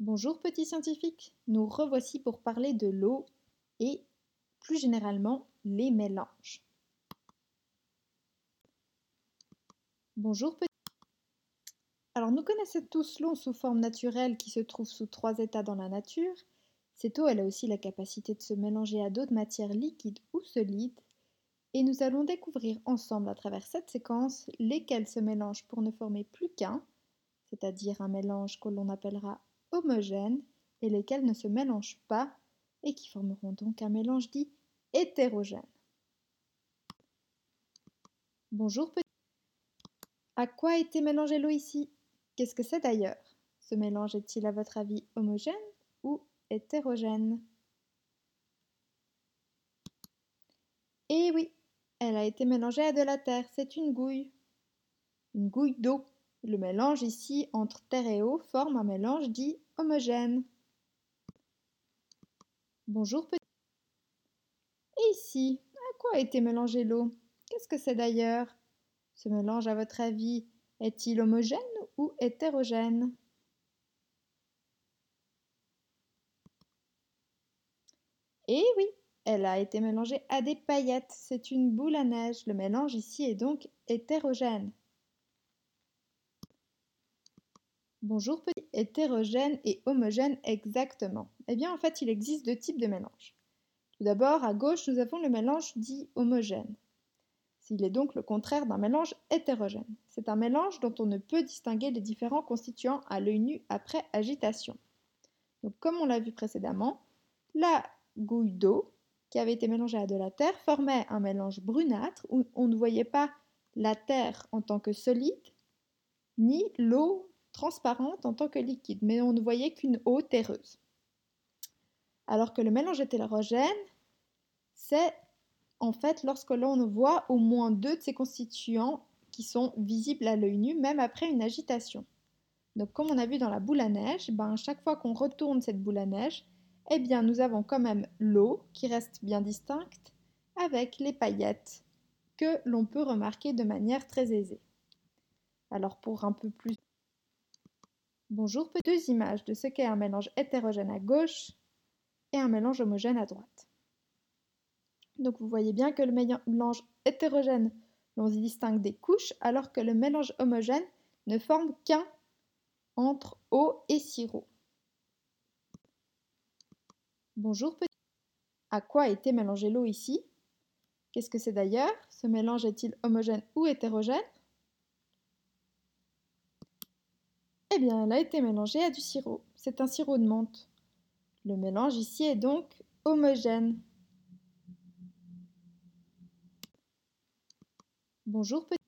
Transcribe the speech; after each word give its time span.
Bonjour 0.00 0.40
petits 0.40 0.66
scientifiques, 0.66 1.32
nous 1.46 1.66
revoici 1.66 2.18
pour 2.18 2.40
parler 2.40 2.72
de 2.72 2.88
l'eau 2.88 3.26
et 3.78 4.02
plus 4.58 4.76
généralement 4.76 5.46
les 5.64 5.92
mélanges. 5.92 6.64
Bonjour 10.16 10.58
petits. 10.58 10.68
Alors 12.16 12.32
nous 12.32 12.42
connaissons 12.42 12.84
tous 12.90 13.20
l'eau 13.20 13.36
sous 13.36 13.52
forme 13.52 13.78
naturelle 13.78 14.36
qui 14.36 14.50
se 14.50 14.58
trouve 14.58 14.88
sous 14.88 15.06
trois 15.06 15.38
états 15.38 15.62
dans 15.62 15.76
la 15.76 15.88
nature. 15.88 16.34
Cette 16.96 17.20
eau 17.20 17.28
elle 17.28 17.38
a 17.38 17.44
aussi 17.44 17.68
la 17.68 17.78
capacité 17.78 18.34
de 18.34 18.42
se 18.42 18.54
mélanger 18.54 19.00
à 19.00 19.10
d'autres 19.10 19.32
matières 19.32 19.72
liquides 19.72 20.18
ou 20.32 20.42
solides 20.42 21.00
et 21.72 21.84
nous 21.84 22.02
allons 22.02 22.24
découvrir 22.24 22.80
ensemble 22.84 23.28
à 23.28 23.36
travers 23.36 23.64
cette 23.64 23.90
séquence 23.90 24.50
lesquelles 24.58 25.06
se 25.06 25.20
mélangent 25.20 25.68
pour 25.68 25.82
ne 25.82 25.92
former 25.92 26.24
plus 26.24 26.48
qu'un, 26.48 26.82
c'est-à-dire 27.50 28.00
un 28.00 28.08
mélange 28.08 28.58
que 28.58 28.68
l'on 28.68 28.88
appellera 28.88 29.40
homogènes 29.74 30.42
et 30.82 30.88
lesquels 30.88 31.24
ne 31.24 31.34
se 31.34 31.48
mélangent 31.48 31.98
pas 32.08 32.34
et 32.82 32.94
qui 32.94 33.08
formeront 33.08 33.52
donc 33.52 33.82
un 33.82 33.88
mélange 33.88 34.30
dit 34.30 34.48
hétérogène. 34.92 35.66
Bonjour 38.52 38.92
petit. 38.92 39.02
À 40.36 40.46
quoi 40.46 40.72
a 40.72 40.78
été 40.78 41.00
mélangée 41.00 41.38
l'eau 41.38 41.48
ici? 41.48 41.90
Qu'est-ce 42.36 42.54
que 42.54 42.62
c'est 42.62 42.80
d'ailleurs? 42.80 43.16
Ce 43.60 43.74
mélange 43.74 44.14
est-il 44.14 44.46
à 44.46 44.52
votre 44.52 44.78
avis 44.78 45.04
homogène 45.16 45.54
ou 46.02 46.20
hétérogène? 46.50 47.40
Eh 51.08 51.30
oui, 51.32 51.52
elle 51.98 52.16
a 52.16 52.24
été 52.24 52.44
mélangée 52.44 52.82
à 52.82 52.92
de 52.92 53.02
la 53.02 53.18
terre, 53.18 53.46
c'est 53.54 53.76
une 53.76 53.92
gouille. 53.92 54.30
Une 55.34 55.48
gouille 55.48 55.76
d'eau. 55.78 56.06
Le 56.46 56.58
mélange 56.58 57.00
ici 57.00 57.48
entre 57.54 57.80
terre 57.88 58.06
et 58.06 58.22
eau 58.22 58.36
forme 58.36 58.76
un 58.76 58.84
mélange 58.84 59.30
dit 59.30 59.56
homogène. 59.78 60.44
Bonjour 62.86 63.26
petit. 63.30 63.40
Et 64.98 65.10
ici, 65.12 65.58
à 65.74 65.98
quoi 65.98 66.16
a 66.16 66.18
été 66.18 66.42
mélangée 66.42 66.84
l'eau? 66.84 67.16
Qu'est-ce 67.48 67.66
que 67.66 67.78
c'est 67.78 67.94
d'ailleurs? 67.94 68.46
Ce 69.14 69.30
mélange, 69.30 69.68
à 69.68 69.74
votre 69.74 70.02
avis, 70.02 70.46
est-il 70.80 71.22
homogène 71.22 71.58
ou 71.96 72.12
hétérogène? 72.18 73.14
Eh 78.48 78.64
oui, 78.76 78.84
elle 79.24 79.46
a 79.46 79.58
été 79.58 79.80
mélangée 79.80 80.20
à 80.28 80.42
des 80.42 80.56
paillettes. 80.56 81.10
C'est 81.10 81.50
une 81.50 81.70
boule 81.70 81.96
à 81.96 82.04
neige. 82.04 82.44
Le 82.46 82.52
mélange 82.52 82.94
ici 82.94 83.24
est 83.24 83.34
donc 83.34 83.66
hétérogène. 83.88 84.72
Bonjour 88.04 88.44
petit. 88.44 88.66
Hétérogène 88.74 89.58
et 89.64 89.80
homogène 89.86 90.36
exactement. 90.44 91.30
Eh 91.48 91.56
bien 91.56 91.72
en 91.72 91.78
fait 91.78 92.02
il 92.02 92.10
existe 92.10 92.44
deux 92.44 92.54
types 92.54 92.78
de 92.78 92.86
mélanges. 92.86 93.34
Tout 93.92 94.04
d'abord 94.04 94.44
à 94.44 94.52
gauche 94.52 94.86
nous 94.88 94.98
avons 94.98 95.18
le 95.22 95.30
mélange 95.30 95.72
dit 95.76 96.06
homogène. 96.14 96.74
Il 97.70 97.82
est 97.82 97.88
donc 97.88 98.14
le 98.14 98.20
contraire 98.20 98.66
d'un 98.66 98.76
mélange 98.76 99.14
hétérogène. 99.30 99.86
C'est 100.10 100.28
un 100.28 100.36
mélange 100.36 100.80
dont 100.80 100.94
on 100.98 101.06
ne 101.06 101.16
peut 101.16 101.44
distinguer 101.44 101.92
les 101.92 102.02
différents 102.02 102.42
constituants 102.42 103.00
à 103.08 103.20
l'œil 103.20 103.38
nu 103.38 103.62
après 103.70 104.04
agitation. 104.12 104.76
Donc 105.62 105.72
comme 105.80 105.96
on 105.96 106.04
l'a 106.04 106.20
vu 106.20 106.32
précédemment, 106.32 107.00
la 107.54 107.84
gouille 108.18 108.52
d'eau 108.52 108.92
qui 109.30 109.38
avait 109.38 109.54
été 109.54 109.66
mélangée 109.66 109.96
à 109.96 110.06
de 110.06 110.16
la 110.16 110.30
terre 110.30 110.58
formait 110.66 111.06
un 111.08 111.20
mélange 111.20 111.60
brunâtre 111.60 112.26
où 112.28 112.46
on 112.54 112.68
ne 112.68 112.76
voyait 112.76 113.04
pas 113.04 113.30
la 113.76 113.96
terre 113.96 114.46
en 114.52 114.60
tant 114.60 114.78
que 114.78 114.92
solide 114.92 115.32
ni 116.36 116.62
l'eau 116.76 117.30
transparente 117.54 118.26
en 118.26 118.34
tant 118.34 118.48
que 118.48 118.58
liquide, 118.58 118.98
mais 119.00 119.22
on 119.22 119.32
ne 119.32 119.40
voyait 119.40 119.72
qu'une 119.72 120.00
eau 120.04 120.20
terreuse. 120.20 120.78
Alors 122.26 122.52
que 122.52 122.60
le 122.60 122.70
mélange 122.70 123.00
hétérogène, 123.00 123.64
c'est 124.74 125.14
en 125.80 125.92
fait 125.92 126.22
lorsque 126.22 126.50
l'on 126.50 126.86
voit 126.86 127.24
au 127.30 127.38
moins 127.38 127.70
deux 127.70 127.96
de 127.96 128.02
ces 128.02 128.12
constituants 128.12 129.06
qui 129.30 129.42
sont 129.42 129.72
visibles 129.78 130.28
à 130.28 130.36
l'œil 130.36 130.58
nu, 130.58 130.74
même 130.74 131.00
après 131.00 131.30
une 131.30 131.42
agitation. 131.42 132.04
Donc 132.76 132.92
comme 132.92 133.10
on 133.10 133.18
a 133.18 133.26
vu 133.26 133.38
dans 133.38 133.50
la 133.50 133.60
boule 133.60 133.80
à 133.80 133.88
neige, 133.88 134.30
ben, 134.30 134.56
chaque 134.56 134.82
fois 134.82 134.96
qu'on 134.96 135.14
retourne 135.14 135.62
cette 135.62 135.82
boule 135.82 135.98
à 135.98 136.06
neige, 136.06 136.44
eh 136.90 136.98
bien 136.98 137.22
nous 137.22 137.40
avons 137.40 137.62
quand 137.62 137.80
même 137.80 138.06
l'eau 138.18 138.62
qui 138.72 138.88
reste 138.88 139.24
bien 139.24 139.40
distincte 139.40 140.12
avec 140.56 140.98
les 140.98 141.12
paillettes 141.12 141.82
que 142.36 142.58
l'on 142.64 142.84
peut 142.84 143.02
remarquer 143.02 143.52
de 143.52 143.62
manière 143.62 144.06
très 144.06 144.32
aisée. 144.32 144.60
Alors 145.70 145.96
pour 145.96 146.24
un 146.24 146.32
peu 146.32 146.50
plus 146.50 146.73
Bonjour, 148.36 148.68
deux 148.84 149.10
images 149.10 149.44
de 149.44 149.54
ce 149.54 149.68
qu'est 149.68 149.84
un 149.84 149.94
mélange 149.94 150.28
hétérogène 150.36 150.90
à 150.90 150.98
gauche 150.98 151.52
et 152.32 152.38
un 152.38 152.48
mélange 152.48 152.80
homogène 152.80 153.16
à 153.16 153.26
droite. 153.26 153.68
Donc 155.20 155.38
vous 155.38 155.46
voyez 155.46 155.72
bien 155.72 155.92
que 155.92 156.02
le 156.02 156.10
mélange 156.10 156.82
hétérogène, 157.04 157.70
l'on 158.16 158.26
y 158.26 158.40
distingue 158.40 158.80
des 158.80 158.92
couches, 158.92 159.34
alors 159.40 159.70
que 159.70 159.80
le 159.80 159.94
mélange 159.94 160.34
homogène 160.40 160.82
ne 161.28 161.38
forme 161.38 161.76
qu'un 161.84 162.04
entre 162.96 163.38
eau 163.52 163.84
et 163.88 164.00
sirop. 164.00 164.48
Bonjour 167.36 167.78
petit. 167.78 167.86
À 168.72 168.80
quoi 168.80 169.02
a 169.02 169.08
été 169.10 169.30
mélangée 169.30 169.70
l'eau 169.70 169.84
ici? 169.84 170.24
Qu'est-ce 171.12 171.30
que 171.30 171.38
c'est 171.38 171.52
d'ailleurs? 171.52 171.94
Ce 172.10 172.26
mélange 172.26 172.64
est-il 172.64 172.96
homogène 173.04 173.44
ou 173.54 173.66
hétérogène? 173.66 174.24
Eh 177.74 177.78
bien, 177.80 178.04
elle 178.04 178.12
a 178.12 178.20
été 178.20 178.40
mélangée 178.40 178.84
à 178.84 178.90
du 178.90 179.00
sirop. 179.00 179.42
C'est 179.56 179.80
un 179.80 179.86
sirop 179.86 180.18
de 180.18 180.24
menthe. 180.24 180.68
Le 181.44 181.56
mélange 181.56 181.96
ici 181.96 182.24
est 182.24 182.36
donc 182.36 182.66
homogène. 183.04 183.80
Bonjour 188.26 188.66
petit. 188.68 188.78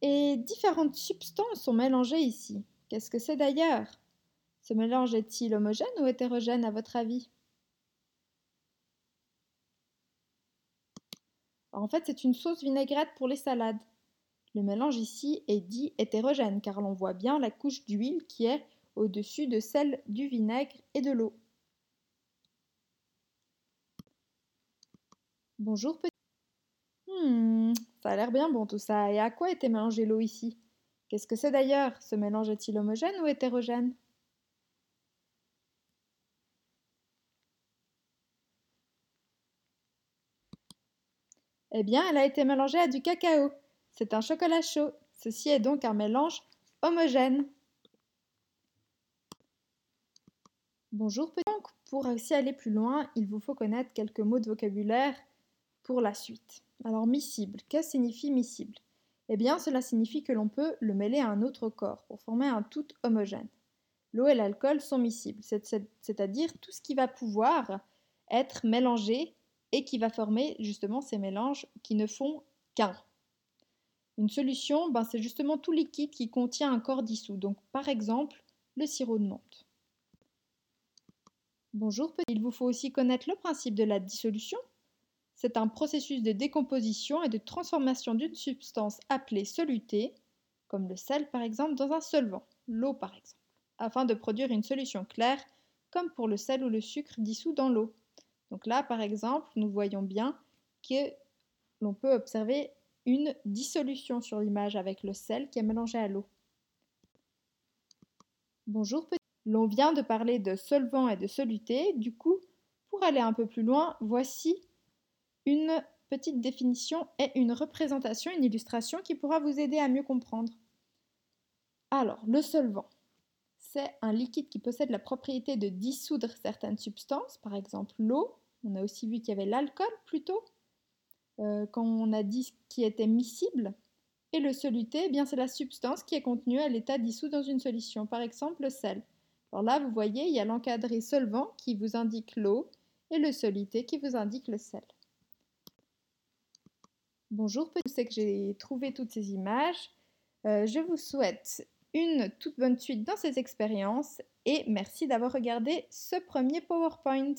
Et 0.00 0.36
différentes 0.38 0.96
substances 0.96 1.62
sont 1.62 1.72
mélangées 1.72 2.18
ici. 2.18 2.64
Qu'est-ce 2.88 3.10
que 3.10 3.20
c'est 3.20 3.36
d'ailleurs? 3.36 3.86
Ce 4.62 4.74
mélange 4.74 5.14
est-il 5.14 5.54
homogène 5.54 5.86
ou 6.00 6.06
hétérogène 6.06 6.64
à 6.64 6.70
votre 6.72 6.96
avis? 6.96 7.30
En 11.70 11.86
fait, 11.86 12.02
c'est 12.06 12.24
une 12.24 12.34
sauce 12.34 12.62
vinaigrette 12.62 13.10
pour 13.16 13.28
les 13.28 13.36
salades. 13.36 13.78
Le 14.54 14.62
mélange 14.62 14.96
ici 14.96 15.42
est 15.48 15.60
dit 15.60 15.92
hétérogène 15.98 16.60
car 16.62 16.80
l'on 16.80 16.92
voit 16.94 17.12
bien 17.12 17.38
la 17.38 17.50
couche 17.50 17.84
d'huile 17.86 18.24
qui 18.26 18.46
est 18.46 18.64
au-dessus 18.96 19.46
de 19.46 19.60
celle 19.60 20.02
du 20.08 20.26
vinaigre 20.28 20.76
et 20.94 21.02
de 21.02 21.10
l'eau. 21.10 21.34
Bonjour 25.58 25.98
petit. 26.00 26.10
Hmm, 27.06 27.72
ça 28.02 28.10
a 28.10 28.16
l'air 28.16 28.32
bien 28.32 28.50
bon 28.50 28.66
tout 28.66 28.78
ça. 28.78 29.12
Et 29.12 29.20
à 29.20 29.30
quoi 29.30 29.50
était 29.50 29.68
mélangée 29.68 30.04
l'eau 30.04 30.20
ici? 30.20 30.58
Qu'est-ce 31.08 31.26
que 31.28 31.36
c'est 31.36 31.50
d'ailleurs? 31.52 31.92
Ce 32.02 32.16
mélange 32.16 32.50
est-il 32.50 32.76
homogène 32.78 33.14
ou 33.22 33.26
hétérogène? 33.26 33.94
Eh 41.72 41.82
bien, 41.82 42.02
elle 42.08 42.16
a 42.16 42.24
été 42.24 42.44
mélangée 42.44 42.78
à 42.78 42.86
du 42.88 43.02
cacao. 43.02 43.50
C'est 43.92 44.14
un 44.14 44.22
chocolat 44.22 44.62
chaud. 44.62 44.90
Ceci 45.12 45.50
est 45.50 45.60
donc 45.60 45.84
un 45.84 45.92
mélange 45.92 46.42
homogène. 46.80 47.46
Bonjour 50.92 51.32
petit. 51.32 51.44
pour 51.90 52.06
aussi 52.06 52.32
aller 52.34 52.54
plus 52.54 52.70
loin, 52.70 53.10
il 53.16 53.26
vous 53.26 53.38
faut 53.38 53.54
connaître 53.54 53.92
quelques 53.92 54.20
mots 54.20 54.38
de 54.38 54.48
vocabulaire 54.48 55.14
pour 55.82 56.00
la 56.00 56.14
suite. 56.14 56.62
Alors 56.84 57.06
miscible, 57.06 57.60
que 57.68 57.82
signifie 57.82 58.30
miscible? 58.30 58.78
Eh 59.28 59.36
bien 59.36 59.58
cela 59.58 59.82
signifie 59.82 60.22
que 60.22 60.32
l'on 60.32 60.48
peut 60.48 60.74
le 60.80 60.94
mêler 60.94 61.18
à 61.18 61.28
un 61.28 61.42
autre 61.42 61.68
corps 61.68 62.02
pour 62.08 62.20
former 62.20 62.48
un 62.48 62.62
tout 62.62 62.86
homogène. 63.02 63.48
L'eau 64.14 64.26
et 64.26 64.34
l'alcool 64.34 64.80
sont 64.80 64.98
miscibles, 64.98 65.42
c'est-à-dire 65.42 66.50
tout 66.60 66.72
ce 66.72 66.80
qui 66.80 66.94
va 66.94 67.08
pouvoir 67.08 67.80
être 68.30 68.66
mélangé 68.66 69.34
et 69.70 69.84
qui 69.84 69.98
va 69.98 70.08
former 70.10 70.56
justement 70.60 71.02
ces 71.02 71.18
mélanges 71.18 71.66
qui 71.82 71.94
ne 71.94 72.06
font 72.06 72.42
qu'un. 72.74 72.96
Une 74.18 74.28
solution, 74.28 74.90
ben, 74.90 75.04
c'est 75.04 75.22
justement 75.22 75.56
tout 75.56 75.72
liquide 75.72 76.10
qui 76.10 76.28
contient 76.28 76.72
un 76.72 76.80
corps 76.80 77.02
dissous, 77.02 77.36
donc 77.36 77.56
par 77.72 77.88
exemple 77.88 78.44
le 78.76 78.86
sirop 78.86 79.18
de 79.18 79.24
menthe. 79.24 79.66
Bonjour, 81.72 82.14
il 82.28 82.42
vous 82.42 82.50
faut 82.50 82.66
aussi 82.66 82.92
connaître 82.92 83.30
le 83.30 83.36
principe 83.36 83.74
de 83.74 83.84
la 83.84 83.98
dissolution. 83.98 84.58
C'est 85.34 85.56
un 85.56 85.68
processus 85.68 86.22
de 86.22 86.32
décomposition 86.32 87.22
et 87.22 87.30
de 87.30 87.38
transformation 87.38 88.14
d'une 88.14 88.34
substance 88.34 89.00
appelée 89.08 89.46
soluté, 89.46 90.14
comme 90.68 90.88
le 90.88 90.96
sel 90.96 91.30
par 91.30 91.40
exemple, 91.40 91.74
dans 91.74 91.90
un 91.92 92.02
solvant, 92.02 92.46
l'eau 92.68 92.92
par 92.92 93.14
exemple, 93.14 93.40
afin 93.78 94.04
de 94.04 94.12
produire 94.12 94.50
une 94.50 94.62
solution 94.62 95.06
claire, 95.06 95.42
comme 95.90 96.10
pour 96.10 96.28
le 96.28 96.36
sel 96.36 96.62
ou 96.62 96.68
le 96.68 96.82
sucre 96.82 97.14
dissous 97.18 97.54
dans 97.54 97.70
l'eau. 97.70 97.94
Donc 98.50 98.66
là, 98.66 98.82
par 98.82 99.00
exemple, 99.00 99.48
nous 99.56 99.70
voyons 99.70 100.02
bien 100.02 100.38
que 100.86 101.10
l'on 101.80 101.94
peut 101.94 102.12
observer 102.12 102.70
une 103.06 103.34
dissolution 103.44 104.20
sur 104.20 104.40
l'image 104.40 104.76
avec 104.76 105.02
le 105.02 105.12
sel 105.12 105.50
qui 105.50 105.58
est 105.58 105.64
mélangé 105.64 105.98
à 105.98 106.08
l'eau. 106.08 106.26
Bonjour 108.66 109.08
petit. 109.08 109.18
L'on 109.44 109.66
vient 109.66 109.92
de 109.92 110.02
parler 110.02 110.38
de 110.38 110.54
solvant 110.54 111.08
et 111.08 111.16
de 111.16 111.26
soluté, 111.26 111.94
du 111.94 112.14
coup, 112.14 112.38
pour 112.90 113.02
aller 113.02 113.18
un 113.18 113.32
peu 113.32 113.46
plus 113.46 113.62
loin, 113.62 113.96
voici 114.00 114.54
une 115.46 115.82
petite 116.08 116.40
définition 116.40 117.08
et 117.18 117.36
une 117.38 117.52
représentation, 117.52 118.30
une 118.30 118.44
illustration 118.44 119.00
qui 119.02 119.16
pourra 119.16 119.40
vous 119.40 119.58
aider 119.58 119.78
à 119.78 119.88
mieux 119.88 120.04
comprendre. 120.04 120.52
Alors, 121.90 122.20
le 122.26 122.40
solvant, 122.40 122.88
c'est 123.58 123.96
un 124.02 124.12
liquide 124.12 124.48
qui 124.48 124.58
possède 124.58 124.90
la 124.90 124.98
propriété 124.98 125.56
de 125.56 125.68
dissoudre 125.68 126.30
certaines 126.42 126.78
substances, 126.78 127.38
par 127.38 127.54
exemple 127.54 127.94
l'eau. 127.98 128.36
On 128.64 128.76
a 128.76 128.82
aussi 128.82 129.08
vu 129.08 129.18
qu'il 129.20 129.30
y 129.30 129.32
avait 129.32 129.46
l'alcool 129.46 129.86
plutôt, 130.06 130.44
euh, 131.38 131.66
quand 131.66 131.84
on 131.84 132.12
a 132.12 132.22
dit 132.22 132.54
qui 132.68 132.84
était 132.84 133.06
miscible. 133.06 133.74
Et 134.32 134.40
le 134.40 134.52
soluté, 134.52 135.02
eh 135.06 135.08
bien 135.10 135.26
c'est 135.26 135.36
la 135.36 135.48
substance 135.48 136.02
qui 136.02 136.14
est 136.14 136.22
contenue 136.22 136.60
à 136.60 136.68
l'état 136.68 136.98
dissous 136.98 137.28
dans 137.28 137.42
une 137.42 137.60
solution, 137.60 138.06
par 138.06 138.20
exemple 138.20 138.62
le 138.62 138.70
sel. 138.70 139.02
Alors 139.52 139.62
là, 139.62 139.78
vous 139.78 139.90
voyez, 139.90 140.24
il 140.24 140.34
y 140.34 140.40
a 140.40 140.46
l'encadré 140.46 141.02
solvant 141.02 141.52
qui 141.58 141.74
vous 141.74 141.96
indique 141.96 142.36
l'eau 142.36 142.70
et 143.10 143.18
le 143.18 143.32
soluté 143.32 143.84
qui 143.84 143.98
vous 143.98 144.16
indique 144.16 144.48
le 144.48 144.56
sel. 144.56 144.82
Bonjour, 147.30 147.72
sais 147.86 148.06
que 148.06 148.12
j'ai 148.12 148.56
trouvé 148.58 148.92
toutes 148.92 149.10
ces 149.10 149.32
images. 149.32 149.90
Euh, 150.46 150.66
je 150.66 150.80
vous 150.80 150.96
souhaite 150.96 151.66
une 151.94 152.30
toute 152.38 152.58
bonne 152.58 152.78
suite 152.78 153.04
dans 153.04 153.16
ces 153.16 153.38
expériences 153.38 154.20
et 154.44 154.64
merci 154.66 155.06
d'avoir 155.06 155.32
regardé 155.32 155.86
ce 155.90 156.16
premier 156.16 156.60
PowerPoint. 156.60 157.34